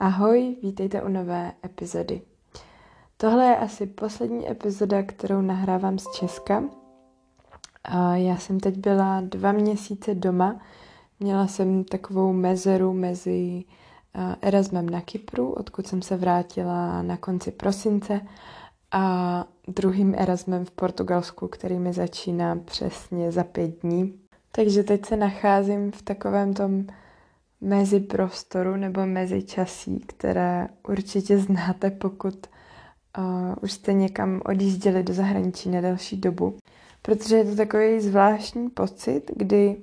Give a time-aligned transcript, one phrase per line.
[0.00, 2.22] Ahoj, vítejte u nové epizody.
[3.16, 6.64] Tohle je asi poslední epizoda, kterou nahrávám z Česka.
[8.14, 10.60] Já jsem teď byla dva měsíce doma.
[11.20, 13.64] Měla jsem takovou mezeru mezi
[14.40, 18.20] Erasmem na Kypru, odkud jsem se vrátila na konci prosince,
[18.92, 24.20] a druhým Erasmem v Portugalsku, který mi začíná přesně za pět dní.
[24.52, 26.86] Takže teď se nacházím v takovém tom
[27.60, 32.46] mezi prostoru nebo mezi časí, které určitě znáte, pokud
[33.18, 36.56] uh, už jste někam odjížděli do zahraničí na delší dobu.
[37.02, 39.76] Protože je to takový zvláštní pocit, kdy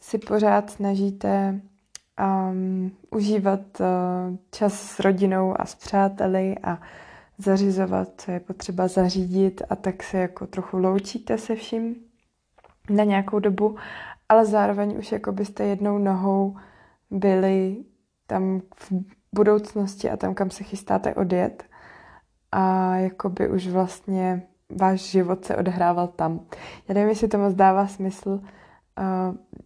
[0.00, 1.60] si pořád snažíte
[2.20, 3.86] um, užívat uh,
[4.50, 6.78] čas s rodinou a s přáteli a
[7.38, 11.96] zařizovat, co je potřeba zařídit a tak se jako trochu loučíte se vším
[12.90, 13.76] na nějakou dobu,
[14.28, 16.56] ale zároveň už jako byste jednou nohou
[17.10, 17.76] byli
[18.26, 18.92] tam v
[19.34, 21.64] budoucnosti a tam, kam se chystáte odjet.
[22.52, 24.42] A jakoby už vlastně
[24.80, 26.40] váš život se odehrával tam.
[26.88, 28.40] Já nevím, jestli to moc dává smysl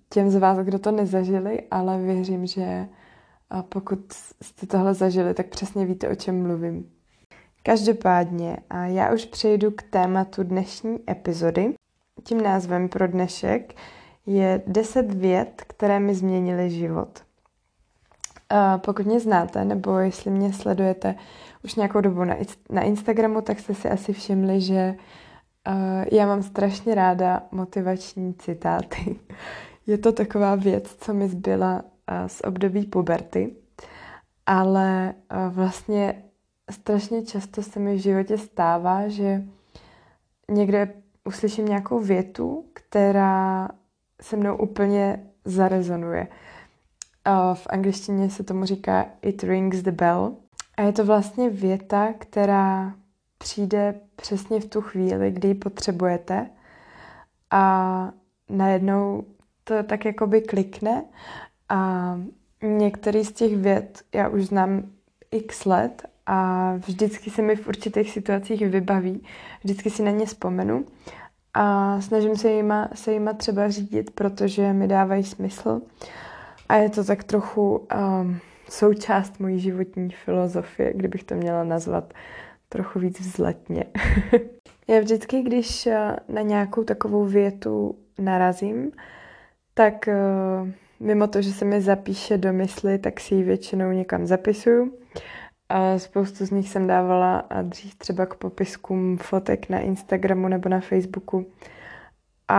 [0.08, 2.88] těm z vás, kdo to nezažili, ale věřím, že
[3.68, 6.90] pokud jste tohle zažili, tak přesně víte, o čem mluvím.
[7.62, 11.74] Každopádně, uh, já už přejdu k tématu dnešní epizody.
[12.24, 13.74] Tím názvem pro dnešek
[14.26, 17.22] je 10 věd, které mi změnily život.
[18.76, 21.14] Pokud mě znáte, nebo jestli mě sledujete
[21.64, 22.24] už nějakou dobu
[22.70, 24.94] na Instagramu, tak jste si asi všimli, že
[25.68, 29.16] uh, já mám strašně ráda motivační citáty.
[29.86, 33.54] Je to taková věc, co mi zbyla uh, z období puberty,
[34.46, 36.22] ale uh, vlastně
[36.70, 39.42] strašně často se mi v životě stává, že
[40.50, 43.68] někde uslyším nějakou větu, která
[44.22, 46.28] se mnou úplně zarezonuje.
[47.54, 50.36] V angličtině se tomu říká It rings the bell.
[50.76, 52.94] A je to vlastně věta, která
[53.44, 56.50] přijde přesně v tu chvíli, kdy ji potřebujete
[57.50, 58.12] a
[58.48, 59.24] najednou
[59.64, 61.04] to tak jakoby klikne
[61.68, 62.14] a
[62.62, 64.82] některý z těch vět já už znám
[65.30, 69.22] x let a vždycky se mi v určitých situacích vybaví,
[69.64, 70.84] vždycky si na ně vzpomenu
[71.54, 75.80] a snažím se jima, se jima třeba řídit, protože mi dávají smysl
[76.68, 78.38] a je to tak trochu um,
[78.68, 82.14] součást mojí životní filozofie, kdybych to měla nazvat
[82.74, 83.84] trochu víc vzletně.
[84.88, 85.92] Já vždycky, když uh,
[86.34, 88.92] na nějakou takovou větu narazím,
[89.74, 90.68] tak uh,
[91.00, 94.98] mimo to, že se mi zapíše do mysli, tak si ji většinou někam zapisuju.
[95.68, 100.68] A spoustu z nich jsem dávala a dřív třeba k popiskům fotek na Instagramu nebo
[100.68, 101.46] na Facebooku.
[102.48, 102.58] A,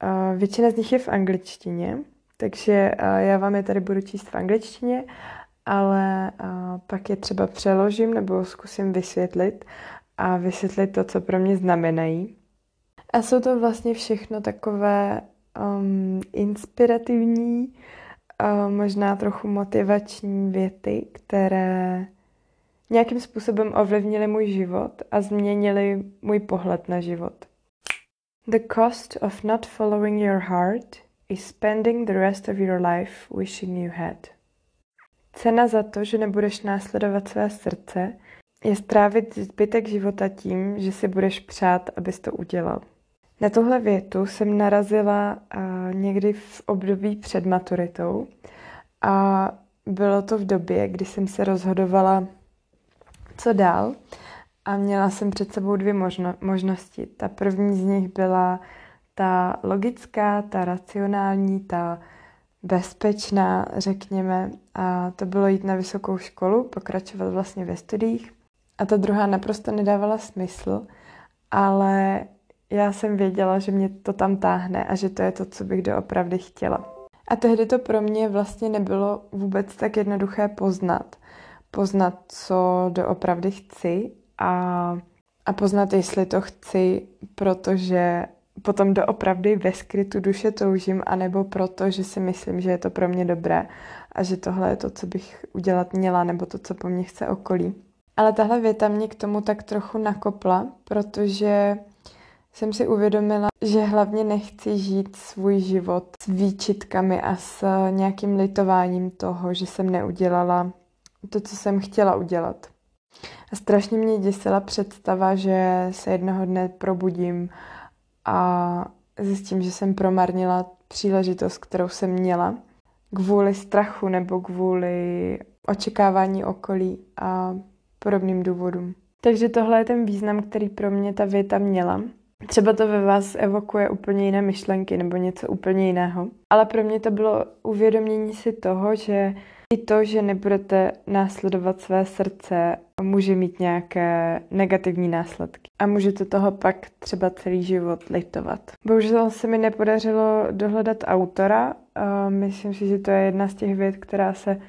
[0.00, 1.98] a většina z nich je v angličtině,
[2.36, 5.04] takže já vám je tady budu číst v angličtině,
[5.70, 6.32] ale
[6.86, 9.64] pak je třeba přeložím nebo zkusím vysvětlit
[10.16, 12.36] a vysvětlit to, co pro mě znamenají.
[13.12, 15.20] A jsou to vlastně všechno takové
[15.60, 17.72] um, inspirativní,
[18.42, 22.06] uh, možná trochu motivační věty, které
[22.90, 27.44] nějakým způsobem ovlivnily můj život a změnily můj pohled na život.
[28.46, 30.96] The cost of not following your heart
[31.28, 34.39] is spending the rest of your life wishing you had.
[35.32, 38.12] Cena za to, že nebudeš následovat své srdce,
[38.64, 42.80] je strávit zbytek života tím, že si budeš přát, abys to udělal.
[43.40, 48.26] Na tuhle větu jsem narazila uh, někdy v období před maturitou
[49.02, 49.48] a
[49.86, 52.24] bylo to v době, kdy jsem se rozhodovala,
[53.36, 53.94] co dál
[54.64, 57.06] a měla jsem před sebou dvě možno- možnosti.
[57.06, 58.60] Ta první z nich byla
[59.14, 61.98] ta logická, ta racionální, ta
[62.62, 64.50] bezpečná, řekněme.
[64.74, 68.32] A to bylo jít na vysokou školu, pokračovat vlastně ve studiích.
[68.78, 70.86] A ta druhá naprosto nedávala smysl,
[71.50, 72.24] ale
[72.70, 75.82] já jsem věděla, že mě to tam táhne a že to je to, co bych
[75.82, 76.94] doopravdy chtěla.
[77.28, 81.16] A tehdy to pro mě vlastně nebylo vůbec tak jednoduché poznat.
[81.70, 84.98] Poznat, co doopravdy chci a,
[85.46, 88.26] a poznat, jestli to chci, protože
[88.62, 93.08] potom doopravdy ve skrytu duše toužím, anebo proto, že si myslím, že je to pro
[93.08, 93.66] mě dobré
[94.12, 97.28] a že tohle je to, co bych udělat měla, nebo to, co po mně chce
[97.28, 97.74] okolí.
[98.16, 101.78] Ale tahle věta mě k tomu tak trochu nakopla, protože
[102.52, 109.10] jsem si uvědomila, že hlavně nechci žít svůj život s výčitkami a s nějakým litováním
[109.10, 110.72] toho, že jsem neudělala
[111.30, 112.66] to, co jsem chtěla udělat.
[113.52, 117.50] A strašně mě děsila představa, že se jednoho dne probudím
[118.24, 118.86] a
[119.18, 122.54] zjistím, že jsem promarnila příležitost, kterou jsem měla
[123.14, 127.56] kvůli strachu nebo kvůli očekávání okolí a
[127.98, 128.94] podobným důvodům.
[129.20, 132.02] Takže tohle je ten význam, který pro mě ta věta měla.
[132.46, 136.28] Třeba to ve vás evokuje úplně jiné myšlenky nebo něco úplně jiného.
[136.50, 139.34] Ale pro mě to bylo uvědomění si toho, že
[139.74, 145.70] i to, že nebudete následovat své srdce, může mít nějaké negativní následky.
[145.78, 148.70] A můžete toho pak třeba celý život litovat.
[148.86, 151.74] Bohužel se mi nepodařilo dohledat autora.
[152.28, 154.60] Myslím si, že to je jedna z těch věd, která se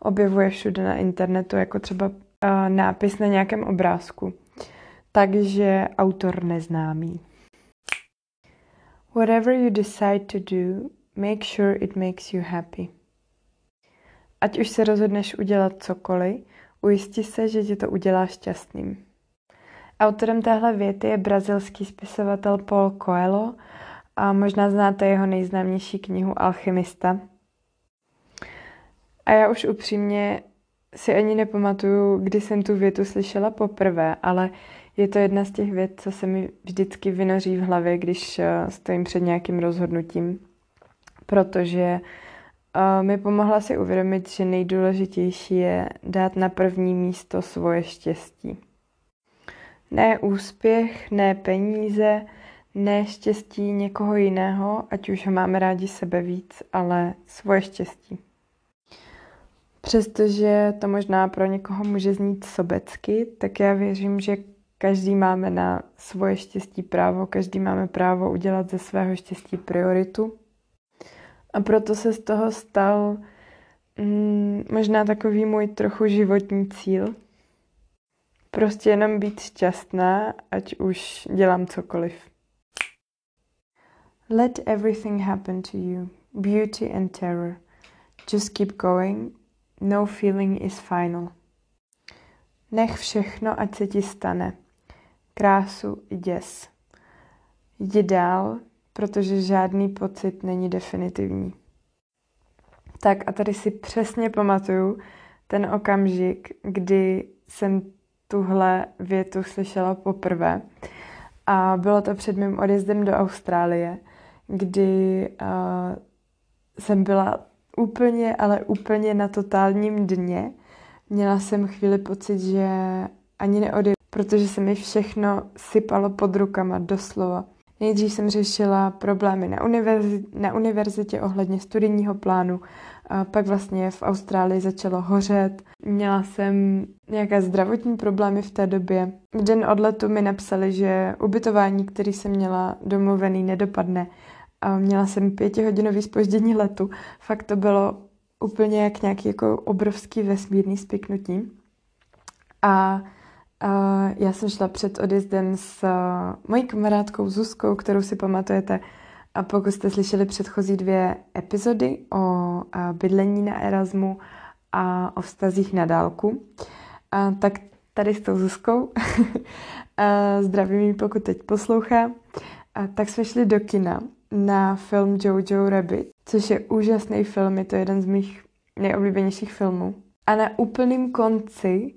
[0.00, 2.10] objevuje všude na internetu, jako třeba
[2.68, 4.32] nápis na nějakém obrázku.
[5.12, 7.20] Takže autor neznámý.
[9.14, 12.88] Whatever you decide to do, make sure it makes you happy.
[14.40, 16.36] Ať už se rozhodneš udělat cokoliv,
[16.82, 19.04] ujisti se, že tě to udělá šťastným.
[20.00, 23.54] Autorem téhle věty je brazilský spisovatel Paul Coelho
[24.16, 27.20] a možná znáte jeho nejznámější knihu Alchymista.
[29.26, 30.42] A já už upřímně
[30.94, 34.50] si ani nepamatuju, kdy jsem tu větu slyšela poprvé, ale
[34.96, 38.66] je to jedna z těch vět, co se mi vždycky vynoří v hlavě, když eh,
[38.68, 40.38] stojím před nějakým rozhodnutím,
[41.26, 42.00] protože
[43.02, 48.58] mi pomohla si uvědomit, že nejdůležitější je dát na první místo svoje štěstí.
[49.90, 52.22] Ne úspěch, ne peníze,
[52.74, 58.18] ne štěstí někoho jiného, ať už ho máme rádi sebe víc, ale svoje štěstí.
[59.80, 64.36] Přestože to možná pro někoho může znít sobecky, tak já věřím, že
[64.78, 70.37] každý máme na svoje štěstí právo, každý máme právo udělat ze svého štěstí prioritu.
[71.54, 73.16] A proto se z toho stal
[73.98, 77.14] mm, možná takový můj trochu životní cíl.
[78.50, 82.14] Prostě jenom být šťastná, ať už dělám cokoliv.
[84.30, 87.56] Let everything happen to you, beauty and terror.
[88.32, 89.32] Just keep going,
[89.80, 91.32] no feeling is final.
[92.70, 94.56] Nech všechno, ať se ti stane
[95.38, 96.68] krásu i děs.
[97.78, 98.58] Jdi dál,
[98.98, 101.52] protože žádný pocit není definitivní.
[103.00, 104.98] Tak a tady si přesně pamatuju
[105.46, 107.82] ten okamžik, kdy jsem
[108.28, 110.62] tuhle větu slyšela poprvé.
[111.46, 113.98] A bylo to před mým odjezdem do Austrálie,
[114.46, 115.46] kdy uh,
[116.78, 117.46] jsem byla
[117.76, 120.52] úplně, ale úplně na totálním dně.
[121.10, 122.68] Měla jsem chvíli pocit, že
[123.38, 127.57] ani neodjedu protože se mi všechno sypalo pod rukama, doslova.
[127.80, 132.60] Nejdřív jsem řešila problémy na, univerzi- na univerzitě ohledně studijního plánu,
[133.10, 135.62] a pak vlastně v Austrálii začalo hořet.
[135.84, 139.12] Měla jsem nějaké zdravotní problémy v té době.
[139.34, 144.06] V den odletu mi napsali, že ubytování, který jsem měla domluvený, nedopadne.
[144.60, 146.90] A měla jsem pětihodinový spoždění letu.
[147.20, 147.98] Fakt to bylo
[148.44, 151.52] úplně jak nějaký jako obrovský vesmírný spiknutí.
[152.62, 153.02] A
[154.16, 155.90] Já jsem šla před odjezdem s uh,
[156.48, 158.80] mojí kamarádkou Zuzkou, kterou si pamatujete.
[159.34, 164.18] A pokud jste slyšeli předchozí dvě epizody o uh, bydlení na Erasmu
[164.72, 167.58] a o vztazích na dálku, uh, tak
[167.94, 168.92] tady s tou Zuzkou,
[170.40, 172.12] zdravím ji, pokud teď poslouchá, uh,
[172.94, 174.00] tak jsme šli do kina
[174.32, 178.44] na film Jojo Rabbit, což je úžasný film, je to jeden z mých
[178.78, 179.94] nejoblíbenějších filmů.
[180.26, 181.94] A na úplném konci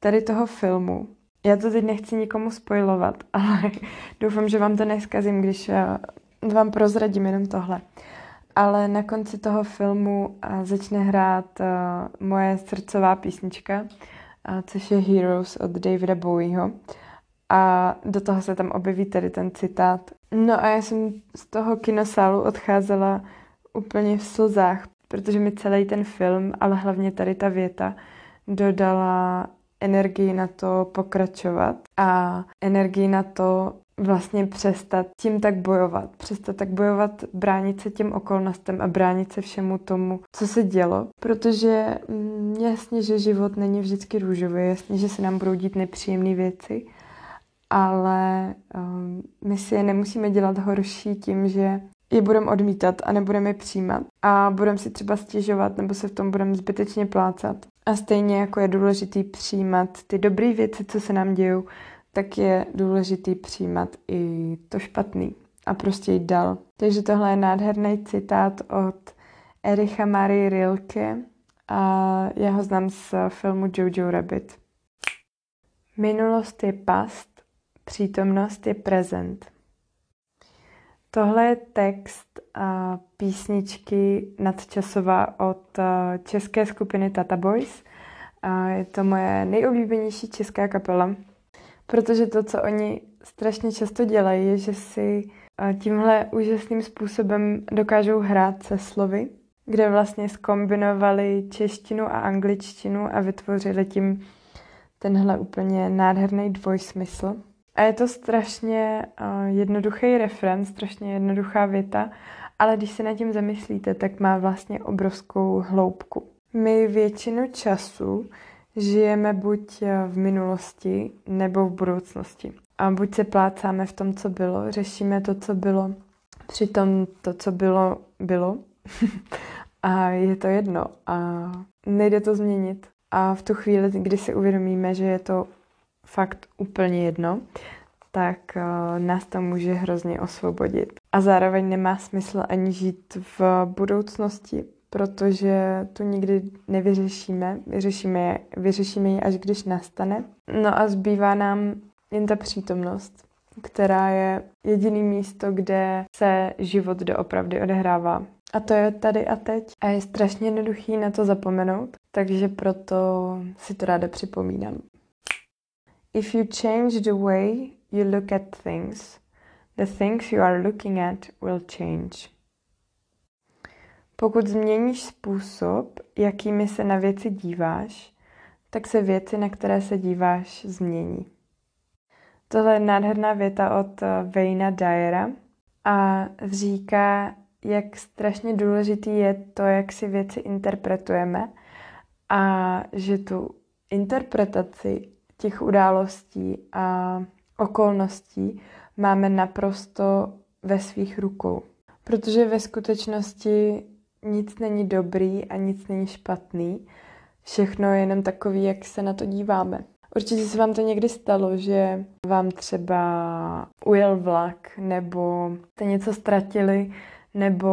[0.00, 1.08] tady toho filmu.
[1.44, 3.70] Já to teď nechci nikomu spojovat, ale
[4.20, 5.98] doufám, že vám to neskazím, když eh,
[6.54, 7.80] vám prozradím jenom tohle.
[8.56, 11.66] Ale na konci toho filmu eh, začne hrát eh,
[12.20, 13.86] moje srdcová písnička,
[14.66, 16.70] což je Heroes od Davida Bowieho.
[17.48, 20.10] A do toho se tam objeví tady ten citát.
[20.34, 23.24] No a já jsem z toho kinosálu odcházela
[23.72, 27.94] úplně v slzách, protože mi celý ten film, ale hlavně tady ta věta,
[28.48, 29.46] dodala
[29.80, 36.10] energii na to pokračovat a energii na to vlastně přestat tím tak bojovat.
[36.16, 41.08] Přestat tak bojovat, bránit se těm okolnostem a bránit se všemu tomu, co se dělo.
[41.20, 46.34] Protože mm, jasně, že život není vždycky růžový, jasně, že se nám budou dít nepříjemné
[46.34, 46.86] věci,
[47.70, 51.80] ale um, my si je nemusíme dělat horší tím, že
[52.12, 56.30] je budeme odmítat a nebudeme přijímat a budeme si třeba stěžovat nebo se v tom
[56.30, 57.66] budeme zbytečně plácat.
[57.86, 61.64] A stejně jako je důležitý přijímat ty dobré věci, co se nám dějou,
[62.12, 65.34] tak je důležitý přijímat i to špatný
[65.66, 66.58] a prostě jít dál.
[66.76, 69.14] Takže tohle je nádherný citát od
[69.62, 71.16] Ericha Marie Rilke
[71.68, 74.58] a já ho znám z filmu Jojo Rabbit.
[75.96, 77.42] Minulost je past,
[77.84, 79.46] přítomnost je prezent.
[81.10, 82.29] Tohle je text
[83.16, 85.78] písničky nadčasová od
[86.24, 87.84] české skupiny Tata Boys.
[88.76, 91.14] Je to moje nejoblíbenější česká kapela,
[91.86, 95.30] protože to, co oni strašně často dělají, je, že si
[95.78, 99.28] tímhle úžasným způsobem dokážou hrát se slovy,
[99.66, 104.20] kde vlastně skombinovali češtinu a angličtinu a vytvořili tím
[104.98, 107.36] tenhle úplně nádherný dvojsmysl.
[107.74, 112.10] A je to strašně uh, jednoduchý refren, strašně jednoduchá věta,
[112.60, 116.26] ale když se nad tím zamyslíte, tak má vlastně obrovskou hloubku.
[116.52, 118.26] My většinu času
[118.76, 122.52] žijeme buď v minulosti nebo v budoucnosti.
[122.78, 125.90] A buď se plácáme v tom, co bylo, řešíme to, co bylo,
[126.46, 128.58] přitom to, co bylo, bylo.
[129.82, 131.52] a je to jedno a
[131.86, 132.86] nejde to změnit.
[133.10, 135.46] A v tu chvíli, kdy si uvědomíme, že je to
[136.06, 137.40] fakt úplně jedno,
[138.10, 140.99] tak uh, nás to může hrozně osvobodit.
[141.12, 147.60] A zároveň nemá smysl ani žít v budoucnosti, protože tu nikdy nevyřešíme.
[147.66, 150.24] Vyřešíme, vyřešíme ji, až když nastane.
[150.62, 151.74] No a zbývá nám
[152.10, 153.24] jen ta přítomnost,
[153.62, 158.26] která je jediný místo, kde se život doopravdy odehrává.
[158.52, 159.72] A to je tady a teď.
[159.80, 162.96] A je strašně jednoduchý na to zapomenout, takže proto
[163.58, 164.78] si to ráda připomínám.
[166.14, 169.18] If you change the way you look at things,
[169.80, 172.28] the things you are looking at will change.
[174.16, 178.12] Pokud změníš způsob, jakými se na věci díváš,
[178.70, 181.26] tak se věci, na které se díváš, změní.
[182.48, 184.00] Tohle je nádherná věta od
[184.34, 185.30] Vejna Dyera
[185.84, 187.34] a říká,
[187.64, 191.52] jak strašně důležitý je to, jak si věci interpretujeme
[192.28, 193.54] a že tu
[193.90, 197.18] interpretaci těch událostí a
[197.58, 198.60] okolností
[199.00, 201.62] máme naprosto ve svých rukou.
[202.04, 203.82] Protože ve skutečnosti
[204.24, 206.86] nic není dobrý a nic není špatný.
[207.42, 209.84] Všechno je jenom takový, jak se na to díváme.
[210.16, 216.92] Určitě se vám to někdy stalo, že vám třeba ujel vlak, nebo jste něco ztratili,
[217.34, 217.68] nebo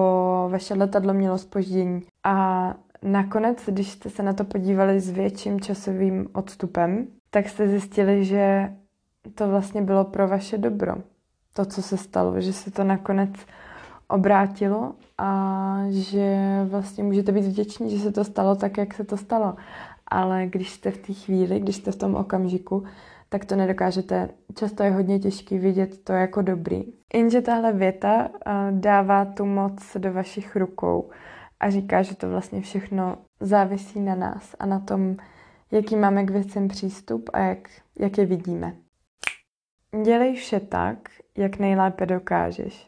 [0.51, 2.01] vaše letadlo mělo spoždění.
[2.23, 8.25] A nakonec, když jste se na to podívali s větším časovým odstupem, tak jste zjistili,
[8.25, 8.73] že
[9.35, 10.95] to vlastně bylo pro vaše dobro.
[11.57, 13.29] To, co se stalo, že se to nakonec
[14.07, 19.17] obrátilo a že vlastně můžete být vděční, že se to stalo tak, jak se to
[19.17, 19.55] stalo.
[20.07, 22.83] Ale když jste v té chvíli, když jste v tom okamžiku,
[23.29, 24.29] tak to nedokážete.
[24.55, 26.83] Často je hodně těžký vidět to jako dobrý.
[27.13, 28.29] Jenže tahle věta
[28.71, 31.09] dává tu moc do vašich rukou
[31.59, 35.15] a říká, že to vlastně všechno závisí na nás a na tom,
[35.71, 38.75] jaký máme k věcem přístup a jak, jak je vidíme.
[40.03, 40.97] Dělej vše tak,
[41.37, 42.87] jak nejlépe dokážeš.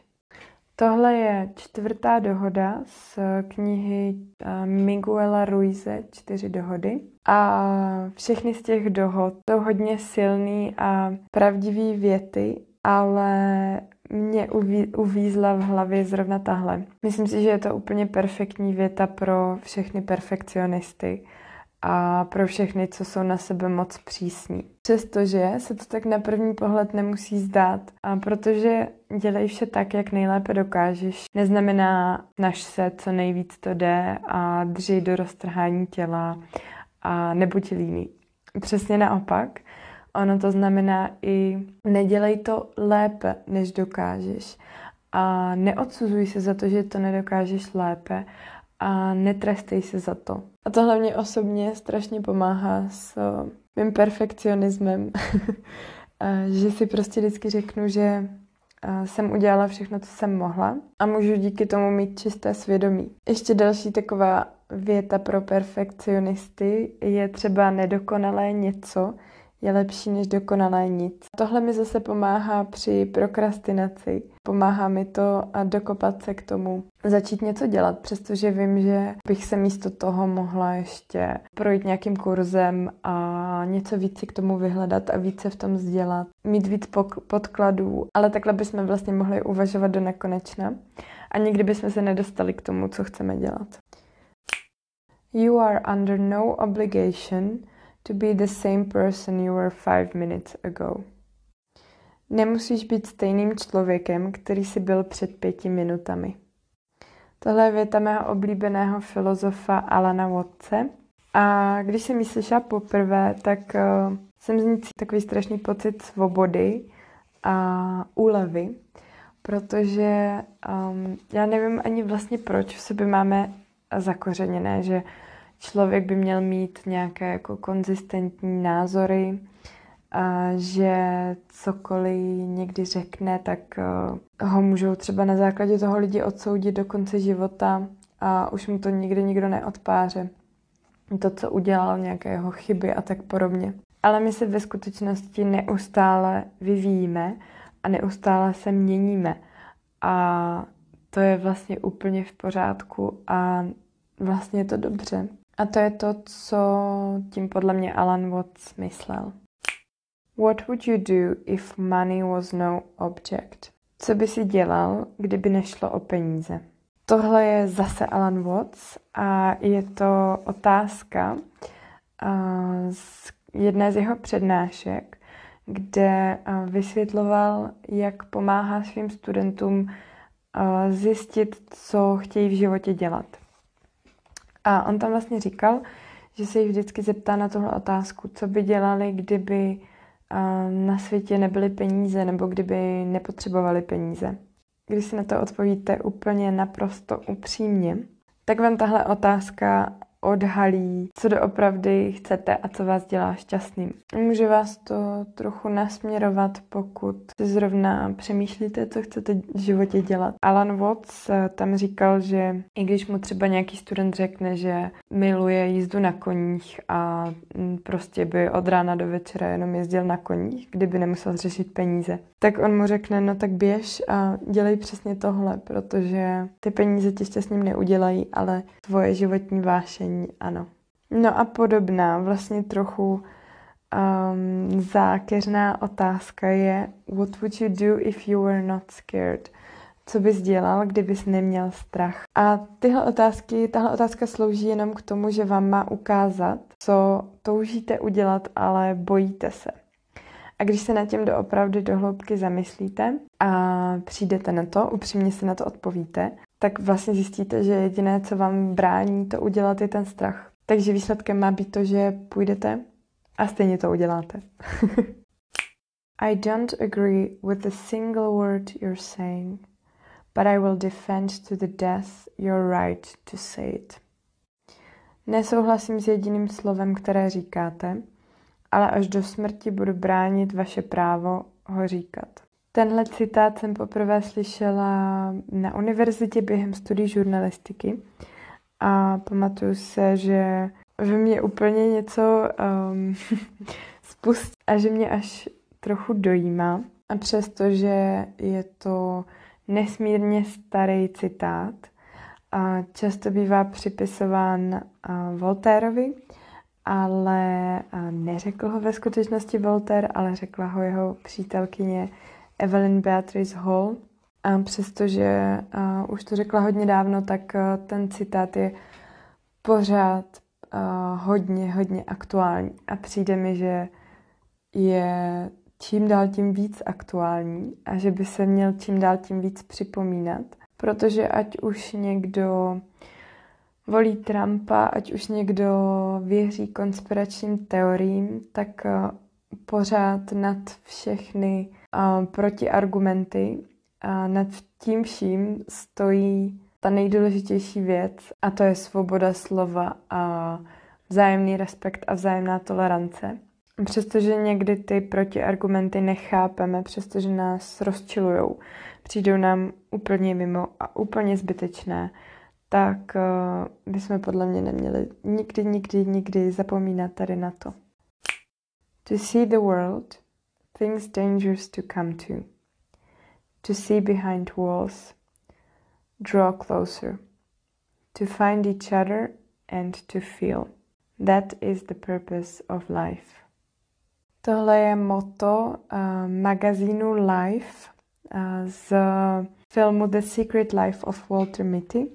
[0.76, 7.00] Tohle je čtvrtá dohoda z knihy eh, Miguela Ruize Čtyři dohody.
[7.28, 7.64] A
[8.16, 13.80] všechny z těch dohod jsou hodně silný a pravdivý věty, ale
[14.12, 14.48] mě
[14.96, 16.84] uvízla v hlavě zrovna tahle.
[17.02, 21.24] Myslím si, že je to úplně perfektní věta pro všechny perfekcionisty
[21.82, 24.64] a pro všechny, co jsou na sebe moc přísní.
[24.82, 30.12] Přestože se to tak na první pohled nemusí zdát, a protože dělej vše tak, jak
[30.12, 36.38] nejlépe dokážeš, neznamená naš se, co nejvíc to jde a drží do roztrhání těla
[37.02, 38.08] a nebuď líný.
[38.60, 39.60] Přesně naopak,
[40.14, 44.58] ono to znamená i nedělej to lépe, než dokážeš.
[45.12, 48.24] A neodsuzuj se za to, že to nedokážeš lépe
[48.80, 50.42] a netrestej se za to.
[50.64, 53.18] A to hlavně osobně strašně pomáhá s
[53.76, 55.10] mým perfekcionismem,
[56.50, 58.28] že si prostě vždycky řeknu, že
[59.04, 63.10] jsem udělala všechno, co jsem mohla a můžu díky tomu mít čisté svědomí.
[63.28, 69.14] Ještě další taková věta pro perfekcionisty je třeba nedokonalé něco,
[69.62, 71.26] je lepší než dokonalé nic.
[71.36, 74.22] Tohle mi zase pomáhá při prokrastinaci.
[74.42, 79.44] Pomáhá mi to a dokopat se k tomu, začít něco dělat, přestože vím, že bych
[79.44, 85.10] se místo toho mohla ještě projít nějakým kurzem a něco víc si k tomu vyhledat
[85.10, 86.88] a více v tom vzdělat, mít víc
[87.26, 90.74] podkladů, ale takhle bychom vlastně mohli uvažovat do nekonečna
[91.30, 93.78] a nikdy bychom se nedostali k tomu, co chceme dělat.
[95.32, 97.58] You are under no obligation
[98.02, 101.04] to be the same person you were five minutes ago.
[102.30, 106.34] Nemusíš být stejným člověkem, který jsi byl před pěti minutami.
[107.38, 110.88] Tohle je věta mého oblíbeného filozofa Alana Watce
[111.34, 116.84] A když jsem ji slyšela poprvé, tak uh, jsem z ní takový strašný pocit svobody
[117.42, 118.68] a úlevy,
[119.42, 123.52] protože um, já nevím ani vlastně, proč v sobě máme
[123.98, 125.02] zakořeněné, že
[125.60, 129.38] člověk by měl mít nějaké jako konzistentní názory,
[130.12, 130.96] a že
[131.48, 133.58] cokoliv někdy řekne, tak
[134.40, 137.86] uh, ho můžou třeba na základě toho lidi odsoudit do konce života
[138.20, 140.28] a už mu to nikdy nikdo neodpáře.
[141.18, 143.74] To, co udělal, nějaké jeho chyby a tak podobně.
[144.02, 147.36] Ale my se ve skutečnosti neustále vyvíjíme
[147.82, 149.36] a neustále se měníme.
[150.00, 150.64] A
[151.10, 153.66] to je vlastně úplně v pořádku a
[154.20, 155.28] vlastně je to dobře.
[155.60, 156.58] A to je to, co
[157.30, 159.32] tím podle mě Alan Watts myslel.
[160.36, 163.70] What would you do if money was no object?
[163.98, 166.60] Co by si dělal, kdyby nešlo o peníze?
[167.06, 171.36] Tohle je zase Alan Watts a je to otázka
[172.90, 175.18] z jedné z jeho přednášek,
[175.66, 179.86] kde vysvětloval, jak pomáhá svým studentům
[180.90, 183.26] zjistit, co chtějí v životě dělat.
[184.64, 185.80] A on tam vlastně říkal,
[186.34, 189.80] že se jich vždycky zeptá na tuhle otázku, co by dělali, kdyby
[190.68, 194.38] na světě nebyly peníze nebo kdyby nepotřebovali peníze.
[194.86, 197.98] Když si na to odpovíte úplně naprosto upřímně,
[198.44, 203.92] tak vám tahle otázka odhalí, co doopravdy chcete a co vás dělá šťastným.
[204.16, 204.94] Může vás to
[205.34, 210.34] trochu nasměrovat, pokud si zrovna přemýšlíte, co chcete v životě dělat.
[210.42, 215.98] Alan Watts tam říkal, že i když mu třeba nějaký student řekne, že miluje jízdu
[215.98, 217.30] na koních a
[217.82, 222.58] prostě by od rána do večera jenom jezdil na koních, kdyby nemusel řešit peníze, tak
[222.58, 227.62] on mu řekne, no tak běž a dělej přesně tohle, protože ty peníze tě šťastným
[227.62, 229.60] neudělají, ale tvoje životní
[230.10, 230.66] vášení ano.
[231.10, 233.22] No a podobná, vlastně trochu
[233.92, 239.48] um, zákeřná otázka je What would you do if you were not scared?
[240.06, 242.24] Co bys dělal, kdybys neměl strach?
[242.34, 248.00] A tyhle otázky, tahle otázka slouží jenom k tomu, že vám má ukázat, co toužíte
[248.00, 249.70] udělat, ale bojíte se.
[250.58, 255.54] A když se na tím doopravdy dohloubky zamyslíte a přijdete na to, upřímně se na
[255.54, 256.30] to odpovíte,
[256.62, 260.52] tak vlastně zjistíte, že jediné, co vám brání to udělat, je ten strach.
[260.66, 262.80] Takže výsledkem má být to, že půjdete
[263.38, 264.42] a stejně to uděláte.
[266.18, 269.60] I don't agree with a single word you're saying,
[270.34, 273.94] but I will defend to the death your right to say it.
[275.26, 278.02] Nesouhlasím s jediným slovem, které říkáte,
[278.70, 282.49] ale až do smrti budu bránit vaše právo ho říkat.
[282.72, 287.98] Tenhle citát jsem poprvé slyšela na univerzitě během studií žurnalistiky
[288.80, 292.22] a pamatuju se, že ve mě úplně něco
[292.92, 293.14] um,
[294.02, 295.48] spustí a že mě až
[295.80, 296.80] trochu dojímá.
[297.08, 299.24] A přestože je to
[299.68, 301.74] nesmírně starý citát,
[302.52, 304.80] a často bývá připisován
[305.36, 306.14] Voltérovi,
[306.84, 312.08] ale neřekl ho ve skutečnosti Voltaire, ale řekla ho jeho přítelkyně
[312.62, 313.96] Evelyn Beatrice Hall.
[314.42, 318.72] A přestože uh, už to řekla hodně dávno, tak ten citát je
[319.62, 320.24] pořád
[321.16, 322.70] hodně, hodně aktuální.
[322.86, 323.88] A přijde mi, že
[324.74, 329.62] je čím dál tím víc aktuální a že by se měl čím dál tím víc
[329.62, 330.42] připomínat.
[330.76, 332.80] Protože ať už někdo
[333.86, 335.72] volí Trumpa, ať už někdo
[336.24, 338.86] věří konspiračním teoriím, tak
[339.66, 341.68] pořád nad všechny
[342.30, 343.64] protiargumenty
[344.00, 344.46] a nad
[344.78, 350.60] tím vším stojí ta nejdůležitější věc a to je svoboda slova a
[351.08, 353.38] vzájemný respekt a vzájemná tolerance.
[353.84, 358.58] Přestože někdy ty protiargumenty nechápeme, přestože nás rozčilujou,
[359.02, 362.10] přijdou nám úplně mimo a úplně zbytečné,
[362.68, 367.72] tak uh, bychom podle mě neměli nikdy, nikdy, nikdy zapomínat tady na to.
[369.04, 370.14] To see the world
[370.80, 372.44] things dangerous to come to,
[373.62, 375.12] to see behind walls,
[376.22, 377.18] draw closer,
[378.14, 379.32] to find each other
[379.68, 380.68] and to feel.
[381.18, 383.34] That is the purpose of life.
[384.42, 387.88] Tohle je moto uh, magazínu Life
[388.34, 388.92] uh, z
[389.68, 392.10] filmu The Secret Life of Walter Mitty.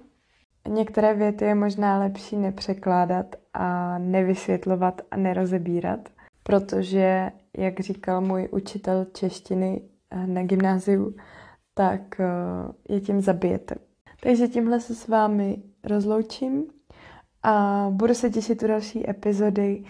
[0.67, 6.09] Některé věty je možná lepší nepřekládat a nevysvětlovat a nerozebírat,
[6.47, 9.81] protože jak říkal můj učitel češtiny
[10.11, 11.15] eh, na gymnáziu,
[11.73, 12.25] tak eh,
[12.89, 13.75] je tím zabijete.
[14.21, 16.67] Takže tímhle se s vámi rozloučím
[17.43, 19.83] a budu se těšit u další epizody.